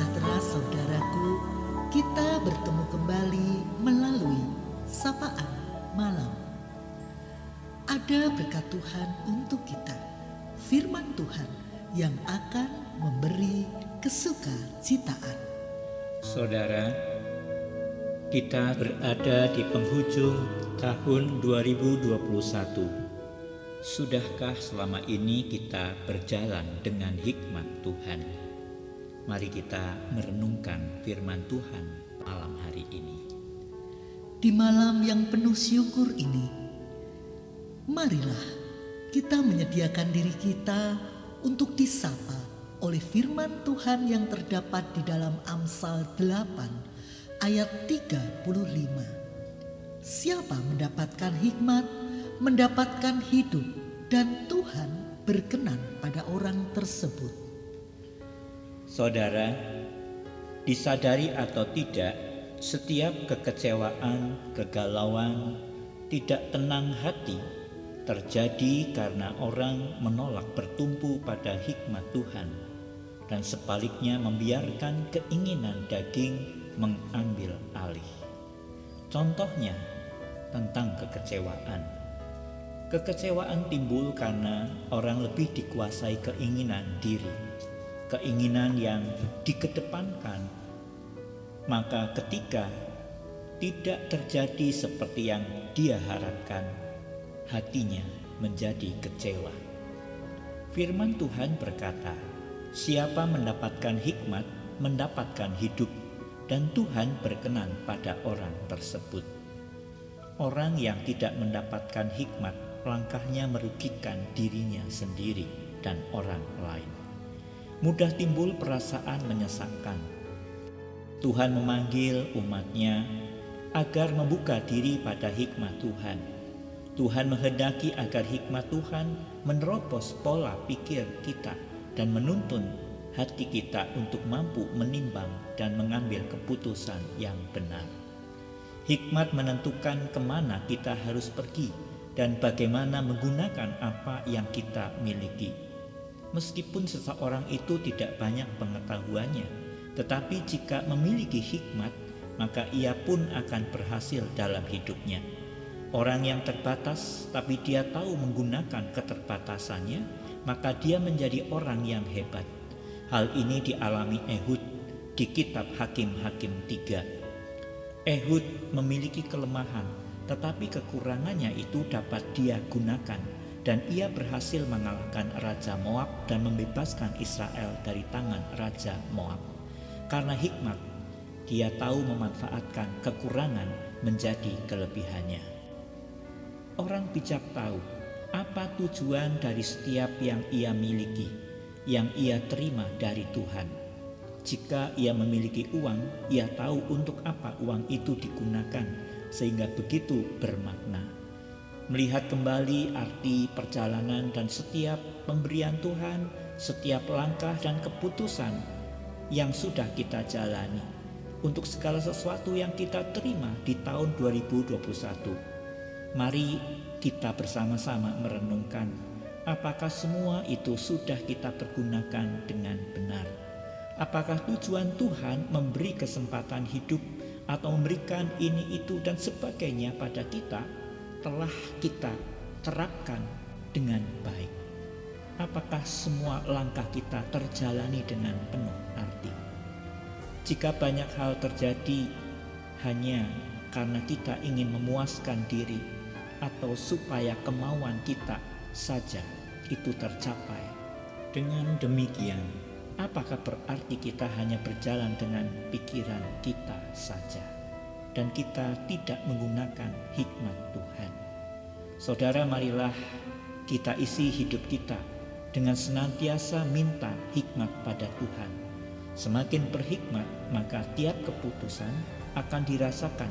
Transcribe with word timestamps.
sejahtera 0.00 0.40
saudaraku, 0.40 1.28
kita 1.92 2.40
bertemu 2.40 2.84
kembali 2.88 3.50
melalui 3.84 4.40
sapaan 4.88 5.52
malam. 5.92 6.32
Ada 7.84 8.32
berkat 8.32 8.64
Tuhan 8.72 9.08
untuk 9.28 9.60
kita, 9.68 9.92
firman 10.56 11.04
Tuhan 11.20 11.44
yang 11.92 12.16
akan 12.24 12.96
memberi 12.96 13.68
kesuka 14.00 14.80
citaan. 14.80 15.36
Saudara, 16.24 16.96
kita 18.32 18.72
berada 18.80 19.52
di 19.52 19.68
penghujung 19.68 20.48
tahun 20.80 21.44
2021. 21.44 23.84
Sudahkah 23.84 24.56
selama 24.56 25.04
ini 25.04 25.44
kita 25.44 25.92
berjalan 26.08 26.64
dengan 26.80 27.12
hikmat 27.20 27.84
Tuhan? 27.84 28.49
Mari 29.28 29.52
kita 29.52 30.16
merenungkan 30.16 31.04
firman 31.04 31.44
Tuhan 31.44 31.84
malam 32.24 32.56
hari 32.64 32.88
ini. 32.88 33.28
Di 34.40 34.48
malam 34.48 35.04
yang 35.04 35.28
penuh 35.28 35.52
syukur 35.52 36.08
ini, 36.16 36.48
marilah 37.84 38.44
kita 39.12 39.44
menyediakan 39.44 40.08
diri 40.08 40.32
kita 40.40 40.96
untuk 41.44 41.76
disapa 41.76 42.38
oleh 42.80 42.96
firman 42.96 43.60
Tuhan 43.60 44.08
yang 44.08 44.24
terdapat 44.24 44.88
di 44.96 45.04
dalam 45.04 45.36
Amsal 45.44 46.08
8 46.16 47.44
ayat 47.44 47.68
35. 47.84 48.48
Siapa 50.00 50.56
mendapatkan 50.56 51.36
hikmat, 51.44 51.84
mendapatkan 52.40 53.20
hidup 53.28 53.68
dan 54.08 54.48
Tuhan 54.48 55.20
berkenan 55.28 55.76
pada 56.00 56.24
orang 56.32 56.64
tersebut. 56.72 57.49
Saudara, 58.90 59.54
disadari 60.66 61.30
atau 61.30 61.62
tidak, 61.70 62.10
setiap 62.58 63.14
kekecewaan, 63.30 64.34
kegalauan, 64.58 65.54
tidak 66.10 66.50
tenang 66.50 66.90
hati 66.98 67.38
terjadi 68.02 68.90
karena 68.90 69.30
orang 69.38 69.94
menolak 70.02 70.42
bertumpu 70.58 71.22
pada 71.22 71.54
hikmat 71.62 72.02
Tuhan 72.10 72.50
dan 73.30 73.46
sebaliknya 73.46 74.18
membiarkan 74.18 75.06
keinginan 75.14 75.86
daging 75.86 76.34
mengambil 76.74 77.54
alih. 77.78 78.10
Contohnya 79.06 79.78
tentang 80.50 80.98
kekecewaan 80.98 82.00
Kekecewaan 82.90 83.70
timbul 83.70 84.10
karena 84.18 84.66
orang 84.90 85.22
lebih 85.22 85.46
dikuasai 85.54 86.18
keinginan 86.26 86.82
diri, 86.98 87.30
keinginan 88.10 88.74
yang 88.74 89.06
dikedepankan. 89.46 90.42
Maka 91.70 92.10
ketika 92.18 92.66
tidak 93.62 94.10
terjadi 94.10 94.68
seperti 94.74 95.30
yang 95.30 95.46
dia 95.72 95.96
harapkan, 96.10 96.66
hatinya 97.46 98.02
menjadi 98.42 98.90
kecewa. 98.98 99.54
Firman 100.74 101.14
Tuhan 101.14 101.54
berkata, 101.60 102.14
"Siapa 102.74 103.26
mendapatkan 103.30 103.98
hikmat, 104.02 104.46
mendapatkan 104.82 105.54
hidup, 105.60 105.90
dan 106.50 106.66
Tuhan 106.74 107.14
berkenan 107.22 107.70
pada 107.86 108.18
orang 108.26 108.54
tersebut." 108.66 109.22
Orang 110.40 110.80
yang 110.80 110.96
tidak 111.04 111.36
mendapatkan 111.36 112.08
hikmat 112.16 112.56
langkahnya 112.88 113.44
merugikan 113.44 114.16
dirinya 114.32 114.80
sendiri 114.88 115.44
dan 115.84 116.00
orang 116.16 116.40
lain. 116.64 116.99
Mudah 117.80 118.12
timbul 118.12 118.52
perasaan 118.60 119.24
menyesakkan. 119.24 119.96
Tuhan 121.24 121.56
memanggil 121.56 122.28
umatnya 122.36 123.08
agar 123.72 124.12
membuka 124.12 124.60
diri 124.68 125.00
pada 125.00 125.32
hikmat 125.32 125.80
Tuhan. 125.80 126.20
Tuhan 127.00 127.32
menghendaki 127.32 127.96
agar 127.96 128.20
hikmat 128.28 128.68
Tuhan 128.68 129.16
menerobos 129.48 130.12
pola 130.20 130.60
pikir 130.68 131.08
kita 131.24 131.56
dan 131.96 132.12
menuntun 132.12 132.68
hati 133.16 133.48
kita 133.48 133.88
untuk 133.96 134.20
mampu 134.28 134.68
menimbang 134.76 135.32
dan 135.56 135.80
mengambil 135.80 136.20
keputusan 136.28 137.00
yang 137.16 137.36
benar. 137.56 137.88
Hikmat 138.84 139.32
menentukan 139.32 140.12
ke 140.12 140.20
mana 140.20 140.60
kita 140.68 140.92
harus 141.08 141.32
pergi 141.32 141.72
dan 142.12 142.36
bagaimana 142.36 143.00
menggunakan 143.00 143.72
apa 143.80 144.20
yang 144.28 144.44
kita 144.52 144.92
miliki. 145.00 145.69
Meskipun 146.30 146.86
seseorang 146.86 147.42
itu 147.50 147.78
tidak 147.82 148.18
banyak 148.22 148.46
pengetahuannya, 148.62 149.46
tetapi 149.98 150.46
jika 150.46 150.86
memiliki 150.86 151.42
hikmat, 151.42 151.90
maka 152.38 152.70
ia 152.70 152.94
pun 152.94 153.26
akan 153.34 153.66
berhasil 153.74 154.22
dalam 154.38 154.62
hidupnya. 154.70 155.18
Orang 155.90 156.22
yang 156.22 156.46
terbatas, 156.46 157.26
tapi 157.34 157.58
dia 157.66 157.82
tahu 157.90 158.14
menggunakan 158.14 158.94
keterbatasannya, 158.94 160.00
maka 160.46 160.70
dia 160.78 161.02
menjadi 161.02 161.50
orang 161.50 161.82
yang 161.82 162.06
hebat. 162.06 162.46
Hal 163.10 163.26
ini 163.34 163.58
dialami 163.58 164.22
Ehud 164.30 164.62
di 165.18 165.26
kitab 165.26 165.66
Hakim-Hakim 165.74 166.70
3. 166.70 168.06
Ehud 168.06 168.70
memiliki 168.70 169.26
kelemahan 169.26 170.00
tetapi 170.30 170.70
kekurangannya 170.70 171.50
itu 171.58 171.82
dapat 171.90 172.22
dia 172.38 172.62
gunakan 172.70 173.18
dan 173.60 173.84
ia 173.92 174.08
berhasil 174.08 174.64
mengalahkan 174.64 175.28
Raja 175.44 175.76
Moab 175.84 176.08
dan 176.24 176.48
membebaskan 176.48 177.12
Israel 177.20 177.76
dari 177.84 178.04
tangan 178.08 178.40
Raja 178.56 178.96
Moab. 179.12 179.40
Karena 180.08 180.32
hikmat, 180.32 180.78
dia 181.44 181.68
tahu 181.76 182.00
memanfaatkan 182.06 182.88
kekurangan 183.04 183.68
menjadi 184.00 184.56
kelebihannya. 184.64 185.42
Orang 186.80 187.12
bijak 187.12 187.44
tahu 187.52 187.76
apa 188.32 188.70
tujuan 188.80 189.36
dari 189.42 189.60
setiap 189.60 190.08
yang 190.24 190.40
ia 190.48 190.72
miliki, 190.72 191.28
yang 191.84 192.08
ia 192.16 192.40
terima 192.48 192.88
dari 192.96 193.28
Tuhan. 193.36 193.68
Jika 194.40 194.96
ia 194.96 195.12
memiliki 195.12 195.68
uang, 195.76 196.32
ia 196.32 196.48
tahu 196.56 196.80
untuk 196.88 197.20
apa 197.28 197.52
uang 197.60 197.84
itu 197.92 198.16
digunakan 198.16 198.88
sehingga 199.28 199.68
begitu 199.76 200.24
bermakna. 200.40 201.19
Melihat 201.90 202.30
kembali 202.30 202.94
arti 202.94 203.50
perjalanan 203.50 204.30
dan 204.30 204.46
setiap 204.46 205.02
pemberian 205.26 205.74
Tuhan, 205.82 206.30
setiap 206.54 207.02
langkah 207.10 207.58
dan 207.58 207.82
keputusan 207.82 208.54
yang 209.26 209.50
sudah 209.50 209.90
kita 209.98 210.22
jalani 210.30 210.78
untuk 211.42 211.66
segala 211.66 211.98
sesuatu 211.98 212.54
yang 212.54 212.70
kita 212.78 213.10
terima 213.10 213.50
di 213.66 213.74
tahun 213.82 214.14
2021. 214.22 216.14
Mari 216.14 216.62
kita 217.02 217.34
bersama-sama 217.34 218.14
merenungkan 218.22 218.86
apakah 219.50 219.90
semua 219.90 220.46
itu 220.46 220.78
sudah 220.78 221.18
kita 221.26 221.50
pergunakan 221.58 222.46
dengan 222.46 222.78
benar. 222.94 223.26
Apakah 223.98 224.38
tujuan 224.46 224.94
Tuhan 224.94 225.50
memberi 225.50 225.98
kesempatan 225.98 226.70
hidup 226.70 227.02
atau 227.50 227.74
memberikan 227.74 228.30
ini 228.38 228.78
itu 228.78 229.02
dan 229.02 229.18
sebagainya 229.18 229.90
pada 229.98 230.22
kita 230.30 230.62
telah 231.20 231.52
kita 231.84 232.08
terapkan 232.64 233.20
dengan 233.76 234.00
baik. 234.24 234.48
Apakah 235.36 235.84
semua 235.84 236.40
langkah 236.48 236.84
kita 236.92 237.20
terjalani 237.28 238.00
dengan 238.08 238.36
penuh 238.48 238.78
arti? 238.96 239.32
Jika 240.48 240.72
banyak 240.76 241.08
hal 241.16 241.36
terjadi 241.40 242.08
hanya 242.88 243.28
karena 243.68 244.00
kita 244.08 244.40
ingin 244.40 244.72
memuaskan 244.72 245.44
diri 245.48 245.80
atau 246.40 246.72
supaya 246.72 247.36
kemauan 247.44 248.00
kita 248.08 248.40
saja 248.72 249.20
itu 249.68 249.92
tercapai. 250.00 250.64
Dengan 251.36 251.76
demikian, 251.78 252.40
apakah 252.96 253.38
berarti 253.44 254.00
kita 254.00 254.24
hanya 254.40 254.56
berjalan 254.64 255.12
dengan 255.20 255.46
pikiran 255.68 256.24
kita 256.42 256.74
saja 256.96 257.59
dan 258.16 258.32
kita 258.34 258.74
tidak 258.90 259.18
menggunakan 259.26 259.90
hikmat 260.14 260.56
Tuhan? 260.74 261.10
Saudara, 262.00 262.48
marilah 262.48 262.94
kita 263.68 263.92
isi 264.00 264.32
hidup 264.32 264.64
kita 264.66 264.96
dengan 265.52 265.76
senantiasa 265.76 266.64
minta 266.70 267.10
hikmat 267.36 267.68
pada 267.84 268.08
Tuhan. 268.18 268.50
Semakin 269.18 269.68
berhikmat, 269.68 270.24
maka 270.54 270.86
tiap 270.96 271.18
keputusan 271.26 271.92
akan 272.38 272.62
dirasakan 272.64 273.30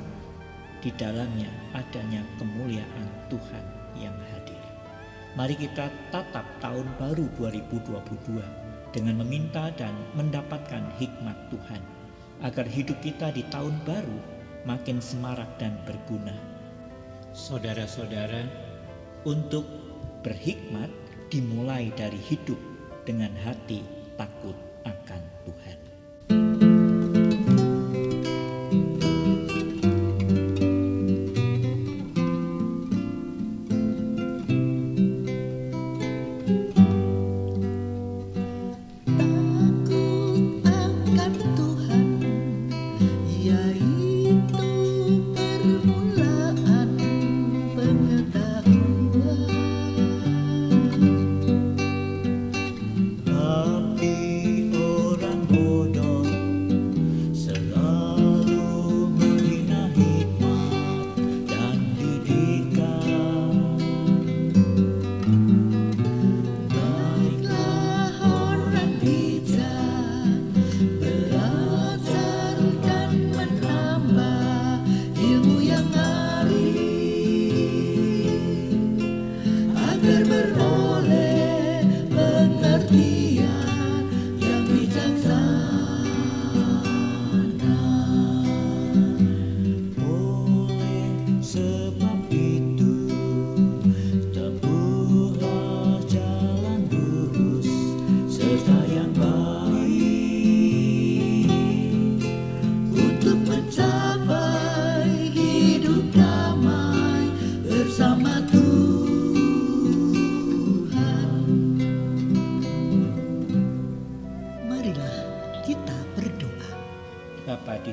di 0.79 0.91
dalamnya 0.95 1.49
adanya 1.75 2.23
kemuliaan 2.39 3.07
Tuhan 3.27 3.65
yang 3.99 4.15
hadir. 4.31 4.59
Mari 5.35 5.55
kita 5.55 5.91
tatap 6.11 6.45
tahun 6.63 6.87
baru 6.99 7.27
2022 7.39 8.93
dengan 8.95 9.21
meminta 9.21 9.71
dan 9.75 9.93
mendapatkan 10.15 10.83
hikmat 10.97 11.37
Tuhan, 11.53 11.81
agar 12.41 12.65
hidup 12.65 12.97
kita 13.03 13.29
di 13.35 13.43
tahun 13.51 13.75
baru 13.85 14.38
makin 14.63 14.99
semarak 14.99 15.47
dan 15.61 15.75
berguna. 15.87 16.35
Saudara-saudara, 17.31 18.43
untuk 19.27 19.67
berhikmat 20.25 20.89
dimulai 21.29 21.93
dari 21.95 22.17
hidup 22.17 22.57
dengan 23.05 23.31
hati 23.45 23.85
takut 24.17 24.55
akan 24.83 25.21
Tuhan. 25.45 25.88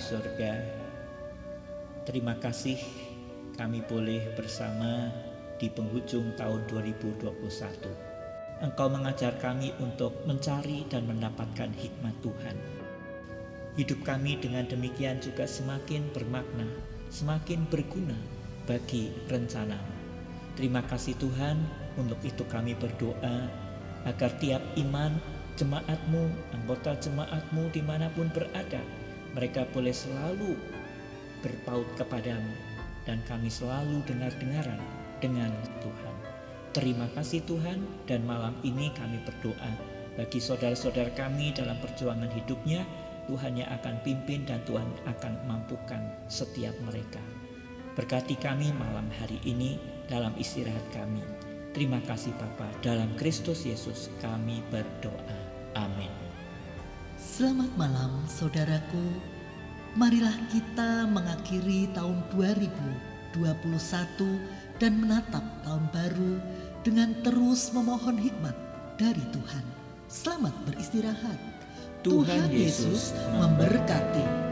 Surga, 0.06 0.62
terima 2.06 2.38
kasih 2.38 2.78
kami 3.58 3.82
boleh 3.90 4.22
bersama 4.38 5.10
di 5.58 5.66
penghujung 5.66 6.30
tahun 6.38 6.62
2021. 6.70 7.26
Engkau 8.62 8.86
mengajar 8.86 9.34
kami 9.42 9.74
untuk 9.82 10.14
mencari 10.22 10.86
dan 10.86 11.10
mendapatkan 11.10 11.74
hikmat 11.74 12.14
Tuhan. 12.22 12.54
Hidup 13.74 14.06
kami 14.06 14.38
dengan 14.38 14.70
demikian 14.70 15.18
juga 15.18 15.42
semakin 15.42 16.06
bermakna, 16.14 16.70
semakin 17.10 17.66
berguna 17.66 18.14
bagi 18.62 19.10
rencana. 19.26 19.76
Terima 20.54 20.86
kasih 20.86 21.18
Tuhan, 21.18 21.58
untuk 21.98 22.22
itu 22.22 22.46
kami 22.46 22.78
berdoa 22.78 23.50
agar 24.06 24.30
tiap 24.38 24.62
iman 24.78 25.18
jemaatmu, 25.58 26.30
anggota 26.54 26.94
jemaatmu 27.02 27.74
di 27.74 27.82
mana 27.82 28.06
pun 28.14 28.30
berada, 28.30 28.80
mereka 29.36 29.68
boleh 29.76 29.92
selalu 29.92 30.56
berpaut 31.44 31.86
kepadamu 32.00 32.56
dan 33.04 33.20
kami 33.28 33.52
selalu 33.52 34.00
dengar-dengaran 34.08 34.80
dengan 35.20 35.52
Tuhan. 35.84 36.16
Terima 36.72 37.06
kasih 37.12 37.44
Tuhan 37.44 37.84
dan 38.08 38.24
malam 38.24 38.56
ini 38.64 38.88
kami 38.96 39.20
berdoa 39.28 39.96
bagi 40.16 40.40
saudara-saudara 40.40 41.12
kami 41.12 41.52
dalam 41.52 41.76
perjuangan 41.76 42.32
hidupnya, 42.32 42.88
Tuhan 43.28 43.60
yang 43.60 43.68
akan 43.68 44.00
pimpin 44.00 44.48
dan 44.48 44.64
Tuhan 44.64 44.88
akan 45.04 45.44
mampukan 45.44 46.00
setiap 46.32 46.72
mereka. 46.88 47.20
Berkati 47.92 48.40
kami 48.40 48.72
malam 48.80 49.12
hari 49.20 49.36
ini 49.44 49.76
dalam 50.08 50.32
istirahat 50.40 50.84
kami. 50.96 51.20
Terima 51.76 52.00
kasih 52.08 52.32
Bapa, 52.40 52.72
dalam 52.80 53.12
Kristus 53.20 53.68
Yesus 53.68 54.08
kami 54.24 54.64
berdoa. 54.72 55.36
Amin. 55.76 56.25
Selamat 57.26 57.66
malam 57.74 58.22
saudaraku. 58.30 59.02
Marilah 59.98 60.46
kita 60.46 61.10
mengakhiri 61.10 61.90
tahun 61.90 62.22
2021 62.30 63.34
dan 64.78 65.02
menatap 65.02 65.42
tahun 65.66 65.90
baru 65.90 66.38
dengan 66.86 67.18
terus 67.26 67.74
memohon 67.74 68.14
hikmat 68.14 68.54
dari 68.94 69.26
Tuhan. 69.34 69.64
Selamat 70.06 70.54
beristirahat. 70.70 71.34
Tuhan, 72.06 72.46
Tuhan 72.46 72.50
Yesus 72.54 73.10
memberkati. 73.34 74.45